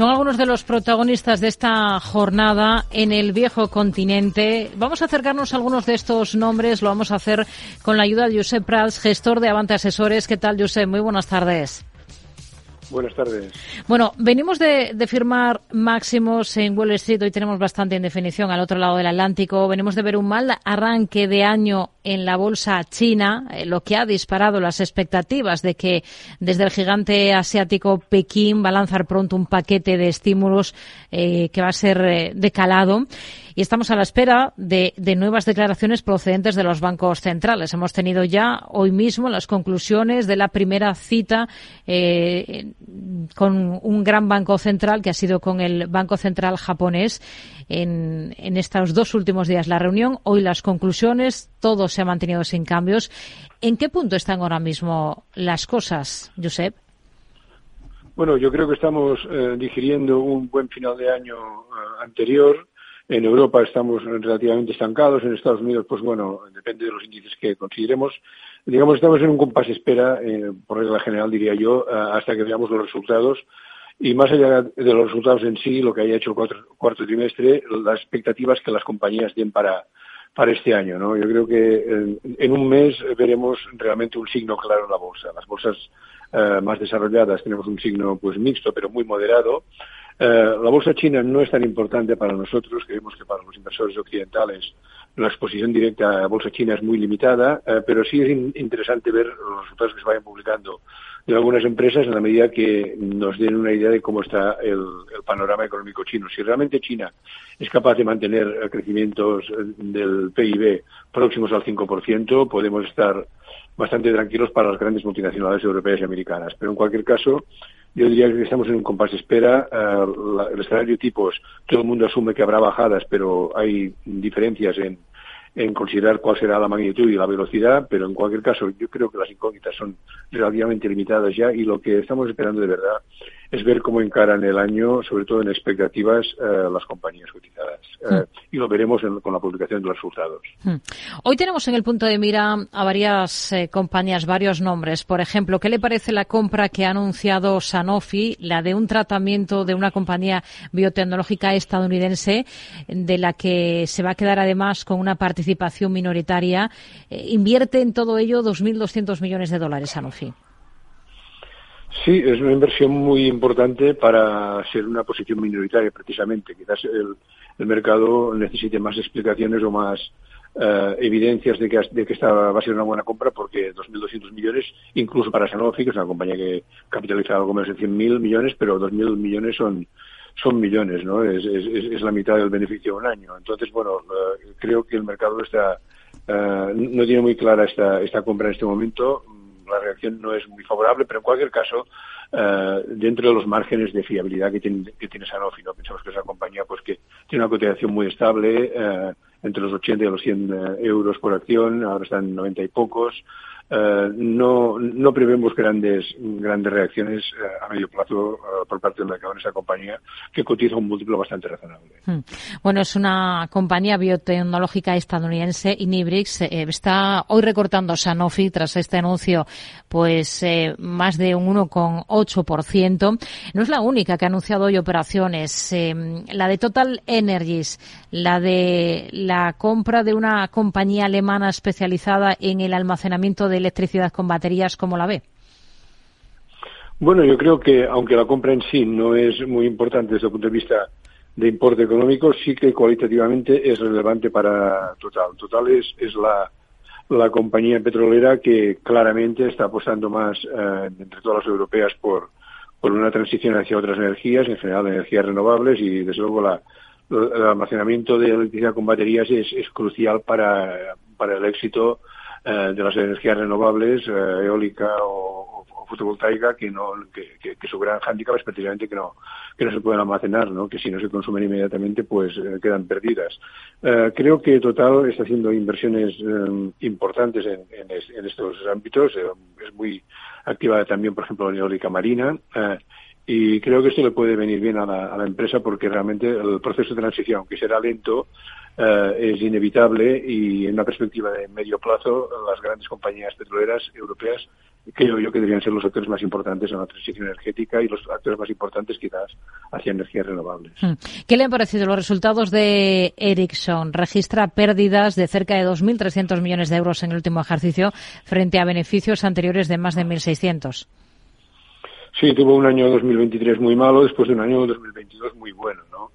Son 0.00 0.08
algunos 0.08 0.38
de 0.38 0.46
los 0.46 0.64
protagonistas 0.64 1.42
de 1.42 1.48
esta 1.48 2.00
jornada 2.00 2.86
en 2.90 3.12
el 3.12 3.34
viejo 3.34 3.68
continente. 3.68 4.70
Vamos 4.76 5.02
a 5.02 5.04
acercarnos 5.04 5.52
a 5.52 5.58
algunos 5.58 5.84
de 5.84 5.92
estos 5.92 6.34
nombres. 6.34 6.80
Lo 6.80 6.88
vamos 6.88 7.10
a 7.10 7.16
hacer 7.16 7.46
con 7.82 7.98
la 7.98 8.04
ayuda 8.04 8.26
de 8.26 8.38
Josep 8.38 8.64
Prats, 8.64 8.98
gestor 8.98 9.40
de 9.40 9.50
Avante 9.50 9.74
Asesores. 9.74 10.26
¿Qué 10.26 10.38
tal, 10.38 10.58
Josep? 10.58 10.88
Muy 10.88 11.00
buenas 11.00 11.26
tardes. 11.26 11.84
Buenas 12.90 13.14
tardes. 13.14 13.52
Bueno, 13.86 14.12
venimos 14.16 14.58
de, 14.58 14.94
firmar 15.06 15.60
máximos 15.70 16.56
en 16.56 16.76
Wall 16.76 16.92
Street. 16.92 17.22
Hoy 17.22 17.30
tenemos 17.30 17.58
bastante 17.58 17.94
en 17.94 18.02
definición 18.02 18.50
al 18.50 18.60
otro 18.60 18.78
lado 18.78 18.96
del 18.96 19.06
Atlántico. 19.06 19.68
Venimos 19.68 19.94
de 19.94 20.02
ver 20.02 20.16
un 20.16 20.26
mal 20.26 20.50
arranque 20.64 21.28
de 21.28 21.44
año 21.44 21.90
en 22.02 22.24
la 22.24 22.36
bolsa 22.36 22.82
china, 22.84 23.46
eh, 23.50 23.66
lo 23.66 23.82
que 23.82 23.96
ha 23.96 24.06
disparado 24.06 24.60
las 24.60 24.80
expectativas 24.80 25.62
de 25.62 25.74
que 25.74 26.02
desde 26.38 26.64
el 26.64 26.70
gigante 26.70 27.34
asiático 27.34 27.98
Pekín 27.98 28.64
va 28.64 28.70
a 28.70 28.72
lanzar 28.72 29.06
pronto 29.06 29.36
un 29.36 29.46
paquete 29.46 29.98
de 29.98 30.08
estímulos 30.08 30.74
eh, 31.10 31.50
que 31.50 31.60
va 31.60 31.68
a 31.68 31.72
ser 31.72 32.00
eh, 32.00 32.32
decalado 32.34 33.06
y 33.54 33.60
estamos 33.60 33.90
a 33.90 33.96
la 33.96 34.02
espera 34.02 34.54
de, 34.56 34.94
nuevas 35.16 35.44
declaraciones 35.44 36.02
procedentes 36.02 36.54
de 36.54 36.62
los 36.62 36.80
bancos 36.80 37.20
centrales. 37.20 37.74
Hemos 37.74 37.92
tenido 37.92 38.24
ya 38.24 38.62
hoy 38.68 38.90
mismo 38.92 39.28
las 39.28 39.46
conclusiones 39.46 40.26
de 40.26 40.36
la 40.36 40.48
primera 40.48 40.94
cita 40.94 41.48
con 43.34 43.80
un 43.82 44.04
gran 44.04 44.28
banco 44.28 44.56
central 44.56 45.02
que 45.02 45.10
ha 45.10 45.14
sido 45.14 45.40
con 45.40 45.60
el 45.60 45.88
Banco 45.88 46.16
Central 46.16 46.56
japonés 46.56 47.20
en 47.68 48.56
estos 48.56 48.94
dos 48.94 49.14
últimos 49.14 49.48
días 49.48 49.66
la 49.66 49.80
reunión. 49.80 50.20
Hoy 50.22 50.40
las 50.40 50.62
conclusiones, 50.62 51.49
todo 51.60 51.88
se 51.88 52.02
ha 52.02 52.04
mantenido 52.04 52.44
sin 52.44 52.64
cambios. 52.64 53.10
¿En 53.60 53.76
qué 53.76 53.88
punto 53.88 54.16
están 54.16 54.40
ahora 54.40 54.58
mismo 54.58 55.24
las 55.34 55.66
cosas, 55.66 56.32
Josep? 56.36 56.74
Bueno, 58.16 58.36
yo 58.36 58.50
creo 58.50 58.68
que 58.68 58.74
estamos 58.74 59.20
eh, 59.30 59.56
digiriendo 59.58 60.20
un 60.20 60.50
buen 60.50 60.68
final 60.68 60.96
de 60.96 61.10
año 61.10 61.36
eh, 61.36 62.04
anterior 62.04 62.66
en 63.10 63.24
Europa 63.24 63.60
estamos 63.62 64.04
relativamente 64.04 64.70
estancados, 64.70 65.24
en 65.24 65.34
Estados 65.34 65.60
Unidos, 65.60 65.84
pues 65.88 66.00
bueno, 66.00 66.42
depende 66.54 66.84
de 66.84 66.92
los 66.92 67.02
índices 67.02 67.32
que 67.40 67.56
consideremos. 67.56 68.14
Digamos, 68.64 68.94
estamos 68.94 69.20
en 69.20 69.30
un 69.30 69.36
compás 69.36 69.68
espera, 69.68 70.20
eh, 70.22 70.52
por 70.64 70.78
regla 70.78 71.00
general 71.00 71.28
diría 71.28 71.54
yo, 71.54 71.88
hasta 71.90 72.36
que 72.36 72.44
veamos 72.44 72.70
los 72.70 72.82
resultados. 72.82 73.40
Y 73.98 74.14
más 74.14 74.30
allá 74.30 74.62
de 74.62 74.94
los 74.94 75.08
resultados 75.08 75.42
en 75.42 75.56
sí, 75.56 75.82
lo 75.82 75.92
que 75.92 76.02
haya 76.02 76.14
hecho 76.14 76.30
el 76.30 76.54
cuarto, 76.78 77.04
trimestre, 77.04 77.64
las 77.84 77.98
expectativas 77.98 78.60
que 78.60 78.70
las 78.70 78.84
compañías 78.84 79.34
tienen 79.34 79.50
para, 79.50 79.86
para 80.34 80.52
este 80.52 80.74
año. 80.74 80.98
¿no? 80.98 81.16
Yo 81.16 81.24
creo 81.24 81.46
que 81.46 81.82
en, 81.82 82.20
en, 82.38 82.52
un 82.52 82.68
mes 82.68 82.96
veremos 83.16 83.58
realmente 83.72 84.18
un 84.18 84.28
signo 84.28 84.56
claro 84.56 84.84
en 84.84 84.90
la 84.90 84.96
bolsa. 84.96 85.32
Las 85.34 85.46
bolsas 85.46 85.76
eh, 86.32 86.60
más 86.62 86.78
desarrolladas 86.78 87.42
tenemos 87.42 87.66
un 87.66 87.78
signo 87.78 88.16
pues 88.16 88.38
mixto, 88.38 88.72
pero 88.72 88.88
muy 88.88 89.04
moderado. 89.04 89.64
Eh, 90.18 90.24
la 90.62 90.70
bolsa 90.70 90.94
china 90.94 91.22
no 91.22 91.40
es 91.40 91.50
tan 91.50 91.64
importante 91.64 92.16
para 92.16 92.34
nosotros, 92.34 92.84
creemos 92.86 93.16
que 93.16 93.24
para 93.24 93.42
los 93.42 93.56
inversores 93.56 93.96
occidentales 93.96 94.74
la 95.16 95.28
exposición 95.28 95.72
directa 95.72 96.10
a 96.10 96.20
la 96.20 96.26
bolsa 96.28 96.50
china 96.50 96.74
es 96.74 96.82
muy 96.82 96.98
limitada, 96.98 97.62
eh, 97.66 97.80
pero 97.86 98.04
sí 98.04 98.20
es 98.20 98.28
interesante 98.56 99.10
ver 99.10 99.26
los 99.26 99.62
resultados 99.62 99.94
que 99.94 100.00
se 100.00 100.06
vayan 100.06 100.22
publicando 100.22 100.82
de 101.26 101.34
algunas 101.34 101.64
empresas 101.64 102.06
en 102.06 102.14
la 102.14 102.20
medida 102.20 102.50
que 102.50 102.94
nos 102.98 103.38
den 103.38 103.56
una 103.56 103.72
idea 103.72 103.90
de 103.90 104.00
cómo 104.00 104.22
está 104.22 104.56
el, 104.62 104.82
panorama 105.24 105.64
económico 105.64 106.02
chino. 106.04 106.28
Si 106.28 106.42
realmente 106.42 106.80
China 106.80 107.12
es 107.58 107.68
capaz 107.68 107.94
de 107.94 108.04
mantener 108.04 108.68
crecimientos 108.70 109.44
del 109.76 110.32
PIB 110.34 110.82
próximos 111.12 111.52
al 111.52 111.62
5%, 111.62 112.48
podemos 112.48 112.84
estar 112.86 113.26
bastante 113.76 114.12
tranquilos 114.12 114.50
para 114.50 114.70
las 114.70 114.80
grandes 114.80 115.04
multinacionales 115.04 115.62
europeas 115.62 116.00
y 116.00 116.04
americanas. 116.04 116.54
Pero 116.58 116.72
en 116.72 116.76
cualquier 116.76 117.04
caso, 117.04 117.44
yo 117.94 118.08
diría 118.08 118.32
que 118.32 118.42
estamos 118.42 118.68
en 118.68 118.76
un 118.76 118.82
compás 118.82 119.10
de 119.10 119.18
espera. 119.18 119.68
Eh, 119.70 120.06
el 120.54 120.60
escenario 120.60 120.98
tipos, 120.98 121.40
todo 121.66 121.80
el 121.80 121.86
mundo 121.86 122.06
asume 122.06 122.34
que 122.34 122.42
habrá 122.42 122.58
bajadas, 122.58 123.04
pero 123.08 123.52
hay 123.56 123.92
diferencias 124.04 124.78
en, 124.78 124.98
en 125.54 125.74
considerar 125.74 126.20
cuál 126.20 126.38
será 126.38 126.58
la 126.58 126.68
magnitud 126.68 127.08
y 127.08 127.16
la 127.16 127.26
velocidad, 127.26 127.86
pero 127.90 128.06
en 128.06 128.14
cualquier 128.14 128.42
caso 128.42 128.70
yo 128.78 128.88
creo 128.88 129.10
que 129.10 129.18
las 129.18 129.30
incógnitas 129.30 129.74
son 129.74 129.96
relativamente 130.30 130.88
limitadas 130.88 131.34
ya 131.36 131.52
y 131.52 131.64
lo 131.64 131.80
que 131.80 131.98
estamos 131.98 132.28
esperando 132.28 132.60
de 132.60 132.68
verdad 132.68 132.98
es 133.50 133.64
ver 133.64 133.82
cómo 133.82 134.00
encaran 134.00 134.44
el 134.44 134.58
año, 134.58 135.02
sobre 135.02 135.24
todo 135.24 135.42
en 135.42 135.48
expectativas, 135.48 136.26
eh, 136.40 136.68
las 136.72 136.84
compañías 136.84 137.30
cotizadas. 137.32 137.80
Eh, 138.00 138.14
hmm. 138.14 138.46
Y 138.52 138.56
lo 138.58 138.68
veremos 138.68 139.02
con 139.22 139.32
la 139.32 139.40
publicación 139.40 139.82
de 139.82 139.88
los 139.88 139.96
resultados. 139.96 140.42
Hmm. 140.62 140.76
Hoy 141.24 141.36
tenemos 141.36 141.66
en 141.66 141.74
el 141.74 141.82
punto 141.82 142.06
de 142.06 142.18
mira 142.18 142.56
a 142.70 142.84
varias 142.84 143.52
eh, 143.52 143.68
compañías, 143.68 144.24
varios 144.24 144.60
nombres. 144.60 145.04
Por 145.04 145.20
ejemplo, 145.20 145.58
¿qué 145.58 145.68
le 145.68 145.80
parece 145.80 146.12
la 146.12 146.26
compra 146.26 146.68
que 146.68 146.84
ha 146.84 146.90
anunciado 146.90 147.60
Sanofi, 147.60 148.36
la 148.38 148.62
de 148.62 148.74
un 148.74 148.86
tratamiento 148.86 149.64
de 149.64 149.74
una 149.74 149.90
compañía 149.90 150.44
biotecnológica 150.70 151.54
estadounidense, 151.54 152.46
de 152.86 153.18
la 153.18 153.32
que 153.32 153.86
se 153.88 154.02
va 154.02 154.10
a 154.10 154.14
quedar 154.14 154.38
además 154.38 154.84
con 154.84 155.00
una 155.00 155.16
participación 155.16 155.92
minoritaria? 155.92 156.70
invierte 157.10 157.80
en 157.80 157.92
todo 157.92 158.18
ello 158.18 158.42
2.200 158.42 159.20
millones 159.20 159.50
de 159.50 159.58
dólares 159.58 159.90
Sanofi. 159.90 160.32
Sí, 162.04 162.22
es 162.24 162.40
una 162.40 162.52
inversión 162.52 162.92
muy 162.92 163.26
importante 163.26 163.94
para 163.94 164.64
ser 164.72 164.86
una 164.86 165.02
posición 165.02 165.40
minoritaria, 165.40 165.90
precisamente. 165.90 166.54
Quizás 166.54 166.84
el, 166.84 167.16
mercado 167.66 168.32
necesite 168.34 168.78
más 168.78 168.96
explicaciones 168.96 169.62
o 169.62 169.70
más 169.70 170.00
eh, 170.54 170.96
evidencias 171.00 171.58
de 171.58 171.68
que, 171.68 171.80
de 171.90 172.06
que 172.06 172.12
esta 172.14 172.32
va 172.32 172.58
a 172.58 172.62
ser 172.62 172.74
una 172.74 172.84
buena 172.84 173.02
compra, 173.02 173.32
porque 173.32 173.74
2.200 173.74 174.32
millones, 174.32 174.64
incluso 174.94 175.30
para 175.30 175.48
Sanofi, 175.48 175.84
que 175.84 175.90
es 175.90 175.96
una 175.96 176.06
compañía 176.06 176.36
que 176.36 176.64
capitaliza 176.88 177.36
algo 177.36 177.52
menos 177.52 177.76
de 177.76 177.86
100.000 177.86 178.20
millones, 178.20 178.54
pero 178.56 178.80
2.000 178.80 179.16
millones 179.16 179.56
son 179.56 179.86
son 180.40 180.58
millones, 180.60 181.04
¿no? 181.04 181.22
Es, 181.24 181.44
es, 181.44 182.00
la 182.00 182.12
mitad 182.12 182.36
del 182.36 182.48
beneficio 182.48 182.92
de 182.92 182.98
un 182.98 183.06
año. 183.06 183.36
Entonces, 183.36 183.70
bueno, 183.72 183.98
eh, 183.98 184.52
creo 184.58 184.84
que 184.84 184.96
el 184.96 185.02
mercado 185.02 185.42
está 185.42 185.78
eh, 186.28 186.72
no 186.74 187.04
tiene 187.04 187.22
muy 187.22 187.36
clara 187.36 187.64
esta, 187.64 188.00
esta 188.02 188.22
compra 188.22 188.48
en 188.48 188.54
este 188.54 188.64
momento 188.64 189.24
la 189.70 189.80
reacción 189.80 190.20
no 190.20 190.34
es 190.34 190.46
muy 190.48 190.64
favorable, 190.64 191.04
pero 191.04 191.20
en 191.20 191.24
cualquier 191.24 191.50
caso, 191.50 191.86
eh, 192.32 192.84
dentro 192.88 193.28
de 193.28 193.34
los 193.34 193.46
márgenes 193.46 193.92
de 193.92 194.02
fiabilidad 194.02 194.52
que 194.52 194.60
tiene, 194.60 194.92
que 194.98 195.08
tiene 195.08 195.26
Sanofi, 195.26 195.62
¿no? 195.62 195.74
pensamos 195.74 196.02
que 196.02 196.10
es 196.10 196.16
una 196.16 196.24
compañía 196.24 196.64
pues 196.64 196.82
que 196.82 197.00
tiene 197.28 197.44
una 197.44 197.50
cotización 197.50 197.92
muy 197.92 198.08
estable, 198.08 198.72
eh, 198.74 199.12
entre 199.42 199.62
los 199.62 199.72
80 199.72 200.04
y 200.04 200.08
los 200.08 200.22
100 200.22 200.52
eh, 200.52 200.76
euros 200.80 201.18
por 201.18 201.32
acción, 201.32 201.84
ahora 201.84 202.04
están 202.04 202.24
en 202.24 202.34
90 202.34 202.62
y 202.62 202.68
pocos, 202.68 203.24
eh, 203.72 204.10
no, 204.16 204.80
no 204.80 205.12
prevemos 205.12 205.54
grandes, 205.54 206.04
grandes 206.18 206.72
reacciones 206.72 207.22
eh, 207.40 207.64
a 207.64 207.68
medio 207.72 207.86
plazo 207.86 208.34
eh, 208.34 208.66
por 208.68 208.80
parte 208.80 209.02
del 209.02 209.10
mercado 209.10 209.32
en 209.32 209.38
esa 209.38 209.52
compañía, 209.52 210.00
que 210.32 210.42
cotiza 210.42 210.74
un 210.74 210.88
múltiplo 210.88 211.16
bastante 211.16 211.46
razonable. 211.46 211.92
Hmm. 212.04 212.18
Bueno, 212.64 212.80
es 212.80 212.96
una 212.96 213.46
compañía 213.48 213.96
biotecnológica 213.96 214.96
estadounidense, 214.96 215.76
Inibrix, 215.78 216.40
está 216.42 217.24
hoy 217.28 217.42
recortando 217.42 217.94
Sanofi 217.94 218.50
tras 218.50 218.76
este 218.76 218.98
anuncio, 218.98 219.46
pues 219.88 220.44
más 220.78 221.16
de 221.16 221.36
un 221.36 221.54
1,8%. 221.54 223.18
No 223.54 223.62
es 223.62 223.68
la 223.68 223.80
única 223.80 224.18
que 224.18 224.24
ha 224.24 224.28
anunciado 224.28 224.64
hoy 224.64 224.78
operaciones. 224.78 225.74
la 226.32 226.48
de 226.48 226.58
Total 226.58 227.02
Energies, 227.06 227.78
la 228.10 228.40
de 228.40 229.08
la 229.12 229.52
compra 229.52 230.02
de 230.02 230.14
una 230.14 230.48
compañía 230.48 231.04
alemana 231.04 231.48
especializada 231.48 232.36
en 232.40 232.60
el 232.60 232.74
almacenamiento 232.74 233.48
de 233.48 233.59
electricidad 233.60 234.12
con 234.12 234.26
baterías, 234.26 234.76
¿cómo 234.76 234.96
la 234.96 235.06
ve? 235.06 235.22
Bueno, 236.98 237.24
yo 237.24 237.38
creo 237.38 237.58
que 237.58 237.86
aunque 237.86 238.14
la 238.14 238.26
compra 238.26 238.52
en 238.52 238.62
sí 238.70 238.84
no 238.84 239.14
es 239.14 239.40
muy 239.46 239.66
importante 239.66 240.14
desde 240.14 240.26
el 240.26 240.32
punto 240.32 240.48
de 240.48 240.52
vista 240.52 240.88
de 241.34 241.48
importe 241.48 241.84
económico, 241.84 242.32
sí 242.44 242.54
que 242.54 242.74
cualitativamente 242.74 243.70
es 243.70 243.78
relevante 243.78 244.30
para 244.30 244.94
Total. 244.98 245.34
Total 245.36 245.68
es, 245.68 245.86
es 245.96 246.14
la, 246.14 246.50
la 247.08 247.30
compañía 247.30 247.80
petrolera 247.80 248.38
que 248.38 248.78
claramente 248.82 249.48
está 249.48 249.64
apostando 249.64 250.10
más 250.10 250.36
eh, 250.44 250.90
entre 250.98 251.22
todas 251.22 251.38
las 251.38 251.46
europeas 251.46 251.92
por, 252.00 252.28
por 252.80 252.92
una 252.92 253.10
transición 253.10 253.56
hacia 253.56 253.78
otras 253.78 253.96
energías, 253.96 254.46
en 254.48 254.58
general 254.58 254.86
energías 254.88 255.24
renovables 255.24 255.80
y 255.80 256.04
desde 256.04 256.20
luego 256.20 256.42
la, 256.42 256.60
el 257.10 257.42
almacenamiento 257.42 258.18
de 258.18 258.28
electricidad 258.28 258.74
con 258.74 258.84
baterías 258.84 259.28
es, 259.30 259.52
es 259.52 259.70
crucial 259.70 260.20
para, 260.20 260.94
para 261.16 261.38
el 261.38 261.44
éxito 261.46 262.00
eh, 262.44 262.72
de 262.74 262.82
las 262.82 262.96
energías 262.96 263.36
renovables, 263.36 264.06
eh, 264.08 264.44
eólica 264.46 264.88
o, 265.02 265.66
fotovoltaica, 265.88 266.54
que 266.54 266.70
no 266.70 266.92
que, 267.12 267.56
que, 267.56 267.68
su 267.68 267.76
gran 267.76 267.98
hándicap 267.98 268.36
es 268.36 268.44
precisamente 268.44 268.88
que 268.88 268.94
no 268.94 269.14
que 269.58 269.64
no 269.64 269.72
se 269.72 269.80
pueden 269.80 269.98
almacenar, 269.98 270.48
¿no? 270.48 270.68
que 270.68 270.78
si 270.78 270.88
no 270.88 271.00
se 271.00 271.08
consumen 271.08 271.42
inmediatamente 271.42 272.04
pues 272.04 272.36
eh, 272.38 272.60
quedan 272.62 272.86
perdidas. 272.86 273.38
creo 274.14 274.40
que 274.40 274.60
Total 274.60 275.10
está 275.10 275.24
haciendo 275.24 275.52
inversiones 275.52 276.14
importantes 276.78 277.44
en, 277.44 277.64
en, 277.72 278.24
estos 278.24 278.56
ámbitos, 278.72 279.12
es 279.16 279.74
muy 279.74 280.00
activa 280.44 280.84
también, 280.84 281.12
por 281.12 281.24
ejemplo, 281.24 281.50
en 281.50 281.56
eólica 281.56 281.88
marina. 281.88 282.38
Y 283.32 283.60
creo 283.60 283.80
que 283.80 283.90
esto 283.90 284.02
le 284.02 284.10
puede 284.10 284.34
venir 284.34 284.58
bien 284.58 284.76
a 284.76 284.84
la, 284.84 285.24
empresa 285.24 285.60
porque 285.60 285.88
realmente 285.88 286.28
el 286.28 286.60
proceso 286.60 286.96
de 286.96 287.00
transición, 287.00 287.38
aunque 287.38 287.56
será 287.56 287.78
lento, 287.78 288.26
eh, 288.76 289.34
es 289.36 289.40
inevitable 289.40 290.20
y 290.26 290.66
en 290.66 290.72
una 290.72 290.82
perspectiva 290.82 291.30
de 291.30 291.46
medio 291.46 291.78
plazo 291.78 292.28
las 292.50 292.60
grandes 292.60 292.88
compañías 292.88 293.32
petroleras 293.36 293.84
europeas 293.94 294.48
creo 294.92 295.20
yo 295.20 295.30
que 295.30 295.38
deberían 295.38 295.62
ser 295.62 295.72
los 295.72 295.84
actores 295.84 296.08
más 296.08 296.22
importantes 296.22 296.72
en 296.72 296.78
la 296.78 296.86
transición 296.86 297.26
energética 297.26 297.80
y 297.80 297.86
los 297.86 298.00
actores 298.10 298.36
más 298.36 298.50
importantes 298.50 298.98
quizás 298.98 299.30
hacia 299.70 299.92
energías 299.92 300.26
renovables. 300.26 300.72
Hmm. 300.80 300.94
¿Qué 301.28 301.36
le 301.36 301.44
han 301.44 301.50
parecido 301.50 301.86
los 301.86 301.94
resultados 301.94 302.50
de 302.50 303.14
Ericsson? 303.16 303.92
Registra 303.92 304.48
pérdidas 304.48 305.14
de 305.14 305.28
cerca 305.28 305.54
de 305.54 305.68
2.300 305.68 306.40
millones 306.40 306.68
de 306.68 306.76
euros 306.78 307.04
en 307.04 307.10
el 307.10 307.18
último 307.18 307.40
ejercicio 307.40 307.92
frente 308.24 308.58
a 308.58 308.64
beneficios 308.64 309.22
anteriores 309.22 309.68
de 309.68 309.78
más 309.78 309.94
de 309.94 310.04
1.600. 310.04 310.88
Sí, 312.20 312.34
tuvo 312.34 312.54
un 312.54 312.66
año 312.66 312.90
2023 312.90 313.58
muy 313.60 313.74
malo 313.74 314.02
después 314.02 314.28
de 314.28 314.34
un 314.34 314.42
año 314.42 314.66
2022 314.66 315.34
muy 315.36 315.52
bueno, 315.52 315.80
¿no? 315.90 316.10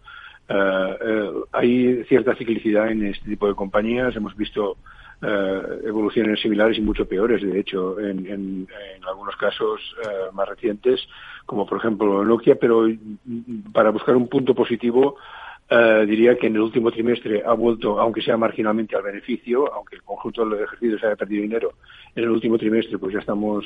Eh, 0.48 0.98
eh, 1.02 1.32
hay 1.52 2.04
cierta 2.04 2.36
ciclicidad 2.36 2.92
en 2.92 3.08
este 3.08 3.28
tipo 3.28 3.48
de 3.48 3.56
compañías. 3.56 4.16
Hemos 4.16 4.36
visto 4.38 4.78
eh, 5.24 5.62
evoluciones 5.84 6.40
similares 6.40 6.78
y 6.78 6.82
mucho 6.82 7.08
peores, 7.08 7.42
de 7.42 7.60
hecho, 7.60 8.00
en, 8.00 8.24
en, 8.28 8.68
algunos 9.08 9.36
casos 9.38 9.82
más 10.34 10.48
recientes, 10.48 11.02
como 11.48 11.66
por 11.66 11.80
ejemplo 11.80 12.24
Nokia, 12.24 12.56
pero 12.56 12.88
mm, 12.88 13.72
para 13.74 13.90
buscar 13.90 14.16
un 14.16 14.28
punto 14.28 14.54
positivo, 14.54 15.18
diría 15.70 16.38
que 16.38 16.48
en 16.48 16.56
el 16.56 16.62
último 16.62 16.92
trimestre 16.92 17.44
ha 17.46 17.54
vuelto, 17.54 18.00
aunque 18.00 18.22
sea 18.22 18.38
marginalmente 18.38 18.96
al 18.96 19.04
beneficio, 19.04 19.74
aunque 19.74 19.96
el 19.96 20.04
conjunto 20.04 20.48
del 20.48 20.64
ejercicio 20.64 21.00
se 21.00 21.08
haya 21.08 21.16
perdido 21.16 21.42
dinero, 21.42 21.72
en 22.16 22.24
el 22.24 22.30
último 22.30 22.58
trimestre 22.58 22.98
pues 23.00 23.14
ya 23.14 23.20
estamos 23.20 23.66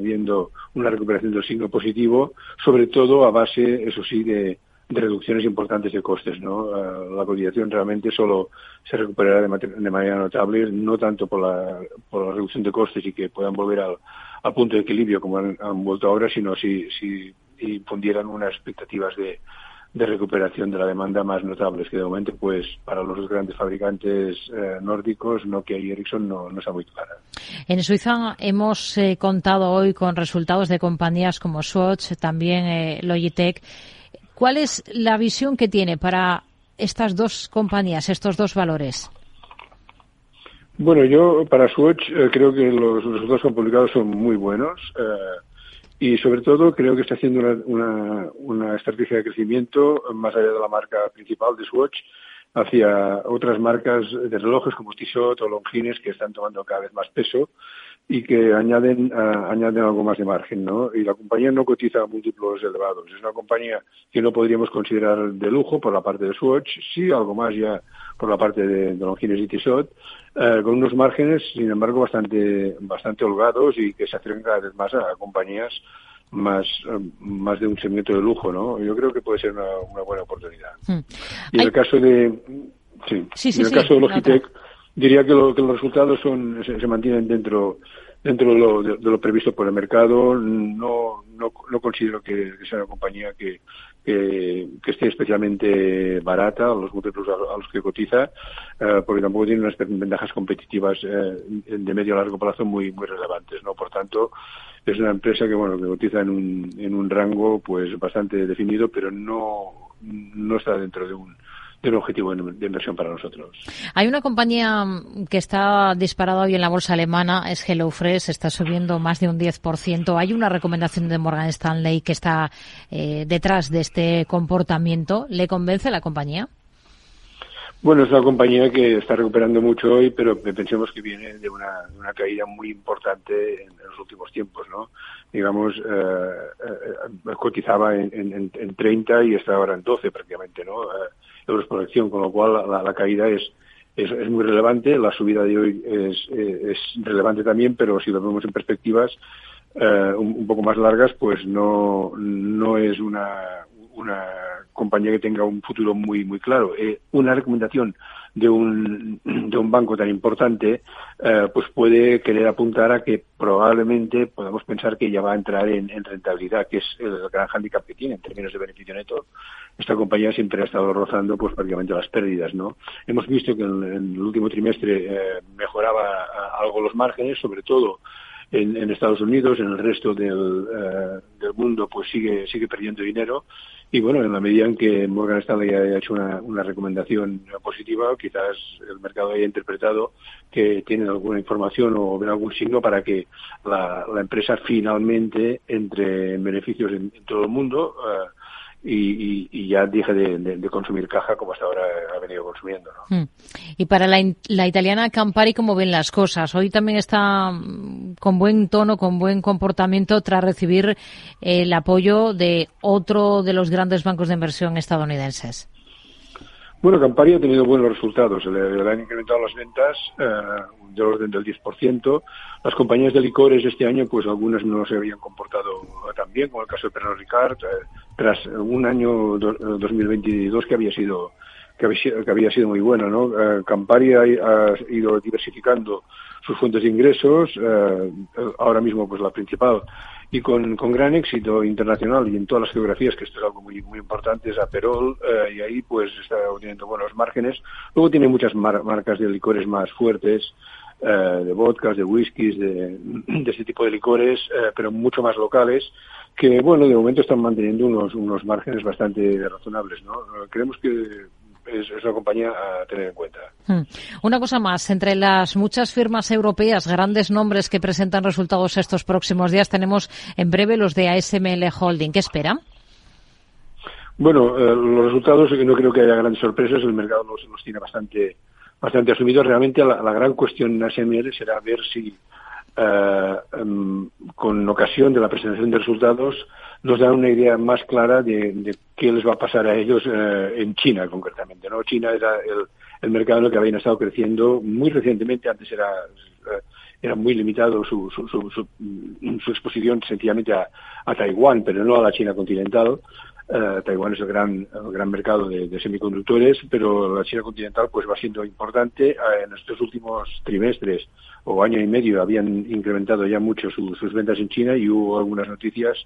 viendo 0.00 0.52
una 0.74 0.90
recuperación 0.90 1.32
del 1.32 1.44
signo 1.44 1.68
positivo, 1.68 2.34
sobre 2.64 2.86
todo 2.86 3.24
a 3.24 3.30
base, 3.30 3.82
eso 3.82 4.04
sí, 4.04 4.22
de, 4.22 4.58
de 4.90 5.00
reducciones 5.00 5.44
importantes 5.44 5.92
de 5.92 6.02
costes. 6.02 6.40
¿no? 6.40 6.76
Eh, 6.76 7.10
la 7.16 7.24
cotización 7.24 7.70
realmente 7.70 8.10
solo 8.10 8.50
se 8.88 8.96
recuperará 8.96 9.40
de, 9.42 9.90
manera 9.90 10.16
notable, 10.16 10.70
no 10.70 10.98
tanto 10.98 11.26
por 11.26 11.40
la, 11.40 11.80
por 12.10 12.26
la 12.26 12.32
reducción 12.32 12.62
de 12.62 12.72
costes 12.72 13.06
y 13.06 13.12
que 13.12 13.28
puedan 13.28 13.52
volver 13.52 13.80
al, 13.80 13.96
punto 14.54 14.76
de 14.76 14.82
equilibrio 14.82 15.20
como 15.20 15.38
han, 15.38 15.56
vuelto 15.84 16.08
ahora, 16.08 16.28
sino 16.28 16.56
si, 16.56 16.90
si 16.90 17.32
infundieran 17.58 18.26
unas 18.26 18.50
expectativas 18.54 19.14
de, 19.16 19.38
de 19.92 20.06
recuperación 20.06 20.70
de 20.70 20.78
la 20.78 20.86
demanda 20.86 21.24
más 21.24 21.42
notables, 21.42 21.88
que 21.88 21.96
de 21.96 22.04
momento, 22.04 22.32
pues, 22.38 22.66
para 22.84 23.02
los 23.02 23.28
grandes 23.28 23.56
fabricantes 23.56 24.36
eh, 24.54 24.78
nórdicos, 24.80 25.44
Nokia 25.44 25.78
y 25.78 25.90
Ericsson 25.90 26.28
no, 26.28 26.48
no 26.48 26.58
está 26.60 26.72
muy 26.72 26.84
clara. 26.84 27.16
En 27.66 27.82
Suiza 27.82 28.36
hemos 28.38 28.96
eh, 28.98 29.16
contado 29.18 29.70
hoy 29.72 29.92
con 29.92 30.14
resultados 30.14 30.68
de 30.68 30.78
compañías 30.78 31.40
como 31.40 31.62
Swatch, 31.62 32.12
también 32.20 32.98
Logitech, 33.02 33.60
¿Cuál 34.40 34.56
es 34.56 34.82
la 34.90 35.18
visión 35.18 35.54
que 35.54 35.68
tiene 35.68 35.98
para 35.98 36.44
estas 36.78 37.14
dos 37.14 37.46
compañías, 37.50 38.08
estos 38.08 38.38
dos 38.38 38.54
valores? 38.54 39.10
Bueno, 40.78 41.04
yo 41.04 41.44
para 41.44 41.68
Swatch 41.68 42.08
eh, 42.08 42.30
creo 42.32 42.50
que 42.50 42.72
los 42.72 43.04
resultados 43.04 43.42
que 43.42 43.48
han 43.48 43.54
publicado 43.54 43.88
son 43.88 44.06
muy 44.06 44.36
buenos 44.36 44.80
eh, 44.98 45.02
y 46.00 46.16
sobre 46.16 46.40
todo 46.40 46.74
creo 46.74 46.96
que 46.96 47.02
está 47.02 47.14
haciendo 47.14 47.40
una, 47.66 48.30
una, 48.34 48.76
estrategia 48.76 49.18
de 49.18 49.24
crecimiento 49.24 50.02
más 50.14 50.34
allá 50.34 50.50
de 50.50 50.58
la 50.58 50.66
marca 50.66 50.96
principal 51.12 51.54
de 51.56 51.64
Swatch 51.66 51.96
hacia 52.54 53.18
otras 53.26 53.60
marcas 53.60 54.06
de 54.10 54.38
relojes 54.38 54.74
como 54.74 54.92
Tissot 54.92 55.40
o 55.40 55.48
Longines 55.48 56.00
que 56.00 56.10
están 56.10 56.32
tomando 56.32 56.64
cada 56.64 56.80
vez 56.80 56.92
más 56.94 57.08
peso 57.10 57.50
y 58.08 58.24
que 58.24 58.52
añaden, 58.52 59.12
añaden 59.12 59.84
algo 59.84 60.02
más 60.02 60.18
de 60.18 60.24
margen, 60.24 60.64
¿no? 60.64 60.90
Y 60.92 61.04
la 61.04 61.14
compañía 61.14 61.52
no 61.52 61.64
cotiza 61.64 62.00
a 62.00 62.06
múltiplos 62.06 62.60
elevados. 62.60 63.04
Es 63.08 63.20
una 63.20 63.32
compañía 63.32 63.84
que 64.10 64.20
no 64.20 64.32
podríamos 64.32 64.68
considerar 64.70 65.32
de 65.32 65.50
lujo 65.50 65.80
por 65.80 65.92
la 65.92 66.00
parte 66.00 66.24
de 66.24 66.34
Swatch, 66.34 66.68
sí 66.92 67.12
algo 67.12 67.36
más 67.36 67.54
ya 67.54 67.80
por 68.20 68.28
la 68.28 68.36
parte 68.36 68.66
de, 68.66 68.94
de 68.94 69.04
Longines 69.04 69.40
y 69.40 69.48
Tissot, 69.48 69.90
uh, 70.36 70.62
con 70.62 70.74
unos 70.74 70.94
márgenes, 70.94 71.42
sin 71.54 71.70
embargo, 71.70 72.00
bastante, 72.00 72.76
bastante 72.80 73.24
holgados 73.24 73.78
y 73.78 73.94
que 73.94 74.06
se 74.06 74.16
acercan 74.16 74.42
cada 74.42 74.60
vez 74.60 74.74
más 74.74 74.92
a, 74.92 75.16
compañías 75.18 75.72
más, 76.30 76.66
más 77.18 77.58
de 77.58 77.66
un 77.66 77.78
segmento 77.78 78.12
de 78.12 78.20
lujo, 78.20 78.52
¿no? 78.52 78.78
Yo 78.78 78.94
creo 78.94 79.12
que 79.12 79.22
puede 79.22 79.40
ser 79.40 79.52
una, 79.52 79.66
una 79.90 80.02
buena 80.02 80.22
oportunidad. 80.22 80.72
Hmm. 80.86 81.00
Y 81.50 81.60
en 81.60 81.66
el 81.66 81.72
caso 81.72 81.96
de, 81.98 82.38
sí, 83.08 83.26
sí, 83.34 83.60
en 83.60 83.66
el 83.66 83.72
caso 83.72 83.94
de 83.94 84.00
Logitech, 84.00 84.44
diría 84.94 85.24
que, 85.24 85.32
lo, 85.32 85.54
que 85.54 85.62
los 85.62 85.72
resultados 85.72 86.20
son 86.20 86.62
se, 86.64 86.86
mantienen 86.86 87.26
dentro 87.26 87.78
dentro 88.22 88.52
de 88.52 88.58
lo, 88.58 88.82
de, 88.82 88.98
lo, 89.00 89.18
previsto 89.18 89.52
por 89.52 89.66
el 89.66 89.72
mercado. 89.72 90.34
No, 90.34 91.24
no, 91.36 91.52
no 91.70 91.80
considero 91.80 92.20
que, 92.20 92.52
sea 92.68 92.80
una 92.80 92.86
compañía 92.86 93.32
que, 93.32 93.60
que, 94.04 94.68
esté 94.86 95.08
especialmente 95.08 96.20
barata 96.20 96.64
a 96.64 96.74
los 96.74 96.92
múltiplos 96.92 97.28
a, 97.28 97.56
los 97.56 97.68
que 97.70 97.82
cotiza, 97.82 98.30
eh, 98.78 99.02
porque 99.06 99.22
tampoco 99.22 99.46
tiene 99.46 99.62
unas 99.62 99.76
ventajas 99.78 100.32
competitivas 100.32 100.98
eh, 101.02 101.36
de 101.66 101.94
medio 101.94 102.14
a 102.14 102.18
largo 102.18 102.38
plazo 102.38 102.64
muy 102.64 102.92
muy 102.92 103.06
relevantes. 103.06 103.62
no 103.62 103.74
Por 103.74 103.90
tanto, 103.90 104.30
es 104.84 104.98
una 104.98 105.10
empresa 105.10 105.46
que 105.46 105.54
bueno 105.54 105.76
que 105.76 105.86
cotiza 105.86 106.20
en 106.20 106.30
un, 106.30 106.70
en 106.78 106.94
un 106.94 107.10
rango 107.10 107.60
pues 107.60 107.98
bastante 107.98 108.46
definido, 108.46 108.88
pero 108.88 109.10
no, 109.10 109.90
no 110.00 110.56
está 110.56 110.76
dentro 110.76 111.06
de 111.06 111.14
un 111.14 111.36
de 111.82 111.88
un 111.88 111.96
objetivo 111.96 112.34
de 112.34 112.66
inversión 112.66 112.94
para 112.94 113.10
nosotros. 113.10 113.56
Hay 113.94 114.06
una 114.06 114.20
compañía 114.20 114.84
que 115.28 115.38
está 115.38 115.94
disparada 115.94 116.42
hoy 116.42 116.54
en 116.54 116.60
la 116.60 116.68
bolsa 116.68 116.92
alemana, 116.92 117.50
es 117.50 117.66
HelloFresh, 117.66 118.28
está 118.28 118.50
subiendo 118.50 118.98
más 118.98 119.20
de 119.20 119.28
un 119.28 119.38
10%. 119.38 120.18
Hay 120.18 120.32
una 120.32 120.48
recomendación 120.48 121.08
de 121.08 121.18
Morgan 121.18 121.48
Stanley 121.48 122.02
que 122.02 122.12
está 122.12 122.50
eh, 122.90 123.24
detrás 123.26 123.70
de 123.70 123.80
este 123.80 124.26
comportamiento. 124.26 125.26
¿Le 125.30 125.48
convence 125.48 125.90
la 125.90 126.00
compañía? 126.02 126.48
Bueno, 127.82 128.02
es 128.02 128.10
una 128.10 128.22
compañía 128.22 128.70
que 128.70 128.98
está 128.98 129.16
recuperando 129.16 129.62
mucho 129.62 129.94
hoy, 129.94 130.10
pero 130.10 130.38
pensemos 130.38 130.92
que 130.92 131.00
viene 131.00 131.38
de 131.38 131.48
una, 131.48 131.88
caída 132.14 132.44
muy 132.44 132.70
importante 132.72 133.62
en, 133.62 133.70
los 133.88 133.98
últimos 133.98 134.30
tiempos, 134.32 134.68
¿no? 134.68 134.90
Digamos, 135.32 135.74
eh, 135.78 136.30
eh, 136.66 137.32
cotizaba 137.38 137.96
en, 137.96 138.50
en, 138.52 138.74
30 138.74 139.24
y 139.24 139.34
está 139.34 139.54
ahora 139.54 139.74
en 139.74 139.82
12 139.82 140.10
prácticamente, 140.10 140.62
¿no? 140.62 140.82
Euros 141.50 141.66
por 141.66 141.82
acción, 141.82 142.10
con 142.10 142.22
lo 142.22 142.30
cual 142.30 142.70
la, 142.70 142.94
caída 142.94 143.28
es, 143.28 143.42
es, 143.96 144.30
muy 144.30 144.44
relevante. 144.44 144.98
La 144.98 145.12
subida 145.12 145.42
de 145.44 145.58
hoy 145.58 145.82
es, 145.84 146.28
es, 146.30 146.78
relevante 147.04 147.44
también, 147.44 147.76
pero 147.76 148.00
si 148.00 148.10
lo 148.10 148.20
vemos 148.20 148.44
en 148.44 148.52
perspectivas 148.52 149.10
eh, 149.74 150.12
un, 150.16 150.46
poco 150.46 150.62
más 150.62 150.76
largas, 150.76 151.12
pues 151.14 151.44
no, 151.46 152.12
no 152.16 152.78
es 152.78 152.98
una, 153.00 153.66
una 153.94 154.24
compañía 154.72 155.12
que 155.12 155.18
tenga 155.18 155.44
un 155.44 155.62
futuro 155.62 155.94
muy 155.94 156.24
muy 156.24 156.40
claro. 156.40 156.74
Eh, 156.76 157.00
una 157.12 157.34
recomendación 157.34 157.94
de 158.34 158.48
un, 158.48 159.20
de 159.24 159.56
un 159.56 159.70
banco 159.70 159.96
tan 159.96 160.08
importante, 160.08 160.82
eh, 161.22 161.48
pues 161.52 161.68
puede 161.74 162.20
querer 162.20 162.46
apuntar 162.46 162.92
a 162.92 163.02
que 163.02 163.22
probablemente 163.36 164.26
podamos 164.26 164.64
pensar 164.64 164.96
que 164.96 165.10
ya 165.10 165.20
va 165.20 165.32
a 165.32 165.36
entrar 165.36 165.68
en, 165.68 165.88
rentabilidad, 166.04 166.68
que 166.68 166.78
es 166.78 166.96
el 166.98 167.28
gran 167.30 167.48
hándicap 167.48 167.84
que 167.84 167.94
tiene 167.94 168.14
en 168.14 168.20
términos 168.20 168.52
de 168.52 168.58
beneficio 168.58 168.94
neto. 168.94 169.26
Esta 169.78 169.94
compañía 169.94 170.32
siempre 170.32 170.62
ha 170.62 170.66
estado 170.66 170.92
rozando 170.92 171.36
pues 171.36 171.54
prácticamente 171.54 171.94
las 171.94 172.08
pérdidas, 172.08 172.54
¿no? 172.54 172.76
Hemos 173.06 173.26
visto 173.26 173.56
que 173.56 173.62
en, 173.62 173.82
el 174.14 174.20
último 174.20 174.48
trimestre 174.48 175.06
eh, 175.08 175.40
mejoraba 175.56 176.26
algo 176.60 176.80
los 176.80 176.94
márgenes, 176.94 177.38
sobre 177.38 177.62
todo 177.62 178.00
en, 178.52 178.90
Estados 178.90 179.20
Unidos, 179.20 179.58
en 179.60 179.66
el 179.66 179.78
resto 179.78 180.14
del, 180.14 180.66
eh, 180.74 181.20
del 181.38 181.54
mundo, 181.54 181.88
pues 181.88 182.10
sigue, 182.10 182.46
sigue 182.48 182.66
perdiendo 182.66 183.02
dinero. 183.02 183.44
Y 183.92 184.00
bueno, 184.00 184.22
en 184.24 184.32
la 184.32 184.40
medida 184.40 184.66
en 184.66 184.76
que 184.76 185.08
Morgan 185.08 185.38
Stanley 185.38 185.70
haya 185.70 185.98
hecho 185.98 186.14
una, 186.14 186.40
una 186.40 186.62
recomendación 186.62 187.42
positiva, 187.62 188.16
quizás 188.16 188.56
el 188.88 189.00
mercado 189.00 189.32
haya 189.32 189.44
interpretado 189.44 190.12
que 190.50 190.82
tiene 190.86 191.08
alguna 191.08 191.40
información 191.40 191.94
o 191.96 192.16
ve 192.18 192.28
algún 192.28 192.52
signo 192.52 192.80
para 192.80 193.02
que 193.02 193.26
la, 193.64 194.04
la 194.12 194.20
empresa 194.20 194.56
finalmente 194.64 195.60
entre 195.66 196.34
en 196.34 196.44
beneficios 196.44 196.92
en, 196.92 197.10
todo 197.26 197.42
el 197.42 197.48
mundo. 197.48 197.94
Eh, 198.06 198.30
y, 198.82 199.68
ya 199.68 199.86
deje 199.86 200.14
de, 200.14 200.70
consumir 200.70 201.06
caja 201.06 201.36
como 201.36 201.52
hasta 201.52 201.64
ahora 201.64 201.82
ha 202.16 202.18
venido 202.18 202.44
consumiendo. 202.44 202.90
Hmm. 203.08 203.24
Y 203.76 203.86
para 203.86 204.06
la, 204.06 204.18
la, 204.48 204.66
italiana 204.66 205.10
Campari, 205.10 205.52
¿cómo 205.52 205.74
ven 205.74 205.90
las 205.90 206.10
cosas? 206.10 206.54
Hoy 206.54 206.70
también 206.70 206.96
está 206.96 207.50
con 208.20 208.38
buen 208.38 208.68
tono, 208.68 208.96
con 208.96 209.18
buen 209.18 209.42
comportamiento 209.42 210.20
tras 210.20 210.44
recibir 210.44 210.96
el 211.40 211.72
apoyo 211.72 212.32
de 212.34 212.68
otro 212.80 213.42
de 213.42 213.54
los 213.54 213.70
grandes 213.70 214.04
bancos 214.04 214.28
de 214.28 214.34
inversión 214.34 214.76
estadounidenses. 214.76 215.68
Bueno, 216.82 216.98
Campari 216.98 217.34
ha 217.34 217.40
tenido 217.40 217.64
buenos 217.64 217.90
resultados. 217.90 218.44
Le, 218.46 218.90
han 218.90 219.00
incrementado 219.00 219.40
las 219.40 219.54
ventas 219.54 219.98
eh, 220.18 220.24
del 220.94 221.06
orden 221.06 221.30
del 221.30 221.44
10%. 221.44 222.22
Las 222.64 222.74
compañías 222.74 223.12
de 223.12 223.20
licores 223.20 223.64
este 223.64 223.86
año, 223.86 224.06
pues 224.06 224.26
algunas 224.26 224.64
no 224.64 224.86
se 224.86 224.96
habían 224.96 225.18
comportado 225.18 225.82
tan 226.16 226.32
bien, 226.32 226.48
como 226.48 226.62
el 226.62 226.68
caso 226.68 226.86
de 226.86 226.92
Pernod 226.92 227.18
Ricard, 227.18 227.58
eh, 227.64 227.86
tras 228.16 228.46
un 228.46 228.86
año 228.86 229.38
2022 229.38 230.64
que 230.64 230.74
había 230.74 230.92
sido 230.92 231.32
que 231.80 232.30
había, 232.30 232.50
sido 232.50 232.68
muy 232.68 232.80
bueno, 232.80 233.08
¿no? 233.08 233.58
Eh, 233.58 233.62
Campari 233.64 234.12
ha, 234.12 234.74
ido 234.88 235.18
diversificando 235.20 236.04
sus 236.44 236.58
fuentes 236.58 236.82
de 236.82 236.88
ingresos, 236.88 237.50
eh, 237.56 238.12
ahora 238.58 238.80
mismo 238.80 239.08
pues 239.08 239.20
la 239.20 239.30
principal 239.30 239.82
y 240.30 240.40
con, 240.40 240.76
gran 240.76 241.14
éxito 241.14 241.64
internacional 241.64 242.28
y 242.28 242.36
en 242.36 242.46
todas 242.46 242.62
las 242.62 242.72
geografías, 242.72 243.16
que 243.16 243.24
esto 243.24 243.38
es 243.38 243.44
algo 243.44 243.62
muy, 243.62 243.82
muy 243.82 243.98
importante, 243.98 244.50
es 244.50 244.58
Aperol, 244.58 245.16
eh, 245.24 245.54
y 245.56 245.60
ahí 245.60 245.82
pues 245.82 246.12
está 246.22 246.36
obteniendo 246.50 246.86
buenos 246.86 247.14
márgenes. 247.16 247.60
Luego 247.96 248.10
tiene 248.10 248.28
muchas 248.28 248.54
marcas 248.54 249.18
de 249.18 249.28
licores 249.28 249.66
más 249.66 249.90
fuertes, 249.92 250.54
de 251.00 251.52
vodkas, 251.54 251.96
de 251.96 252.04
whiskies, 252.04 252.58
de, 252.58 252.98
de 253.26 253.50
este 253.50 253.64
tipo 253.64 253.84
de 253.84 253.90
licores, 253.90 254.38
pero 254.76 254.92
mucho 254.92 255.22
más 255.22 255.36
locales, 255.36 255.82
que 256.36 256.60
bueno, 256.60 256.86
de 256.86 256.94
momento 256.94 257.22
están 257.22 257.40
manteniendo 257.40 257.86
unos, 257.86 258.14
unos 258.14 258.44
márgenes 258.44 258.84
bastante 258.84 259.48
razonables, 259.48 260.02
¿no? 260.04 260.12
Creemos 260.48 260.76
que 260.78 261.26
es, 261.66 262.04
una 262.04 262.12
compañía 262.12 262.50
a 262.50 262.86
tener 262.86 263.08
en 263.08 263.14
cuenta. 263.14 263.38
Hmm. 263.66 263.82
Una 264.22 264.40
cosa 264.40 264.58
más, 264.58 264.88
entre 264.90 265.14
las 265.14 265.56
muchas 265.56 265.92
firmas 265.92 266.30
europeas, 266.30 266.86
grandes 266.86 267.30
nombres 267.30 267.68
que 267.68 267.80
presentan 267.80 268.24
resultados 268.24 268.76
estos 268.76 269.04
próximos 269.04 269.50
días, 269.50 269.68
tenemos 269.68 270.10
en 270.36 270.50
breve 270.50 270.76
los 270.76 270.94
de 270.94 271.08
ASML 271.08 271.68
Holding. 271.78 272.12
¿Qué 272.12 272.18
espera? 272.18 272.58
Bueno, 274.18 274.58
eh, 274.58 274.76
los 274.76 275.06
resultados 275.06 275.50
no 275.52 275.74
creo 275.74 275.92
que 275.92 276.02
haya 276.02 276.16
grandes 276.16 276.40
sorpresas, 276.40 276.82
el 276.82 276.92
mercado 276.92 277.24
los, 277.24 277.44
los 277.48 277.62
tiene 277.64 277.78
bastante 277.78 278.36
bastante 278.80 279.12
asumidos. 279.12 279.46
Realmente 279.46 279.84
la, 279.84 280.02
la 280.02 280.12
gran 280.12 280.34
cuestión 280.34 280.74
en 280.74 280.84
ASML 280.84 281.32
será 281.32 281.60
ver 281.60 281.78
si 281.92 282.16
con 284.34 284.68
ocasión 284.68 285.12
de 285.12 285.20
la 285.20 285.28
presentación 285.28 285.70
de 285.70 285.78
resultados 285.78 286.36
nos 286.82 286.98
dan 286.98 287.12
una 287.12 287.28
idea 287.28 287.58
más 287.58 287.84
clara 287.84 288.22
de, 288.22 288.74
qué 288.96 289.12
les 289.12 289.26
va 289.26 289.34
a 289.34 289.38
pasar 289.38 289.66
a 289.66 289.74
ellos 289.74 290.02
eh, 290.06 290.54
en 290.56 290.74
China 290.74 291.08
concretamente. 291.08 291.68
¿no? 291.68 291.82
China 291.82 292.10
era 292.12 292.36
el, 293.02 293.10
mercado 293.10 293.40
en 293.40 293.46
el 293.46 293.50
que 293.50 293.58
habían 293.58 293.76
estado 293.76 293.98
creciendo 293.98 294.60
muy 294.62 294.90
recientemente, 294.90 295.48
antes 295.48 295.70
era, 295.70 295.88
eh, 295.88 296.62
era 297.02 297.14
muy 297.14 297.34
limitado 297.34 297.84
su, 297.84 298.10
su, 298.10 298.28
su, 298.28 299.50
exposición 299.50 300.00
sencillamente 300.06 300.52
a, 300.52 300.68
Taiwán, 301.16 301.64
pero 301.64 301.84
no 301.84 301.96
a 301.96 302.02
la 302.02 302.12
China 302.12 302.34
continental. 302.34 303.00
Uh, 303.52 303.82
Taiwán 303.82 304.14
es 304.14 304.20
el 304.20 304.26
gran, 304.26 304.68
gran 304.92 305.10
mercado 305.10 305.48
de, 305.48 305.80
semiconductores, 305.80 306.56
pero 306.70 307.12
la 307.12 307.24
China 307.24 307.42
continental 307.42 307.88
pues 307.90 308.08
va 308.08 308.14
siendo 308.14 308.44
importante. 308.44 309.16
en 309.44 309.52
estos 309.52 309.80
últimos 309.80 310.28
trimestres 310.44 311.08
o 311.44 311.62
año 311.64 311.80
y 311.80 311.86
medio 311.86 312.22
habían 312.22 312.46
incrementado 312.70 313.26
ya 313.26 313.40
mucho 313.40 313.68
sus 313.70 314.12
ventas 314.12 314.38
en 314.38 314.48
China 314.48 314.76
y 314.76 314.88
hubo 314.88 315.18
algunas 315.18 315.48
noticias 315.48 315.98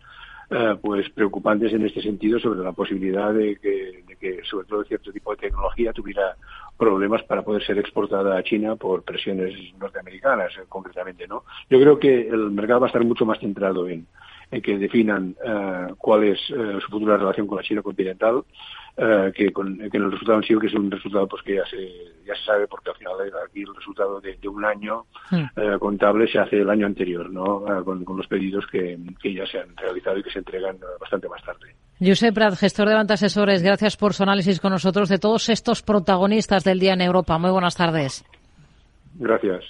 eh, 0.51 0.77
pues 0.81 1.09
preocupantes 1.11 1.73
en 1.73 1.87
este 1.87 2.03
sentido 2.03 2.39
sobre 2.39 2.61
la 2.61 2.73
posibilidad 2.73 3.33
de 3.33 3.57
que, 3.57 4.05
de 4.07 4.17
que, 4.17 4.45
sobre 4.45 4.67
todo 4.67 4.85
cierto 4.85 5.11
tipo 5.11 5.31
de 5.31 5.39
tecnología 5.39 5.93
tuviera 5.95 6.37
problemas 6.77 7.23
para 7.23 7.41
poder 7.41 7.65
ser 7.65 7.79
exportada 7.79 8.37
a 8.37 8.43
China 8.43 8.77
por 8.77 9.03
presiones 9.05 9.55
norteamericanas 9.79 10.53
eh, 10.59 10.65
concretamente 10.69 11.27
no 11.27 11.45
yo 11.71 11.81
creo 11.81 11.99
que 11.99 12.29
el 12.29 12.51
mercado 12.51 12.81
va 12.81 12.87
a 12.87 12.89
estar 12.89 13.05
mucho 13.05 13.25
más 13.25 13.39
centrado 13.39 13.89
en 13.89 14.07
en 14.51 14.63
que 14.63 14.79
definan 14.79 15.37
uh, 15.45 15.95
cuál 15.97 16.25
es 16.25 16.39
uh, 16.51 16.81
su 16.81 16.91
futura 16.91 17.17
relación 17.17 17.47
con 17.47 17.59
la 17.59 17.63
China 17.63 17.83
continental, 17.83 18.37
uh, 18.37 19.33
que, 19.35 19.53
con, 19.53 19.79
que 19.79 19.97
el 19.97 20.11
resultado 20.11 20.39
en 20.39 20.45
sí 20.45 20.55
que 20.61 20.67
es 20.67 20.75
un 20.75 20.91
resultado 20.91 21.27
pues 21.27 21.43
que 21.43 21.57
ya 21.57 21.67
se, 21.67 21.77
ya 22.27 22.35
se 22.35 22.45
sabe 22.45 22.67
porque 22.67 22.91
al 22.91 22.97
final 22.97 23.15
aquí 23.47 23.63
el 23.63 23.75
resultado 23.75 24.21
de, 24.21 24.37
de 24.37 24.49
un 24.49 24.65
año 24.65 25.07
contable 25.79 26.27
se 26.27 26.39
hace 26.39 26.61
el 26.61 26.71
año 26.71 26.87
anterior, 26.87 27.31
¿no? 27.31 27.65
Con, 27.85 28.05
con, 28.05 28.17
los 28.17 28.27
pedidos 28.27 28.67
que, 28.67 28.99
que, 29.21 29.35
ya 29.35 29.47
se 29.47 29.59
han 29.59 29.77
realizado 29.77 30.19
y 30.19 30.23
que 30.23 30.31
se 30.31 30.39
entregan 30.39 30.79
bastante 31.01 31.29
más 31.29 31.43
tarde. 31.43 31.75
Josep 32.01 32.35
Prat, 32.35 32.55
gestor 32.55 32.89
de 32.89 32.95
Banca 32.95 33.15
Asesores, 33.15 33.63
gracias 33.63 33.97
por 33.97 34.15
su 34.15 34.23
análisis 34.23 34.61
con 34.61 34.73
nosotros 34.73 35.09
de 35.09 35.19
todos 35.19 35.49
estos 35.49 35.83
protagonistas 35.83 36.65
del 36.65 36.79
día 36.79 36.95
en 36.95 37.01
Europa. 37.01 37.39
Muy 37.39 37.51
buenas 37.51 37.77
tardes. 37.77 38.25
Gracias. 39.15 39.65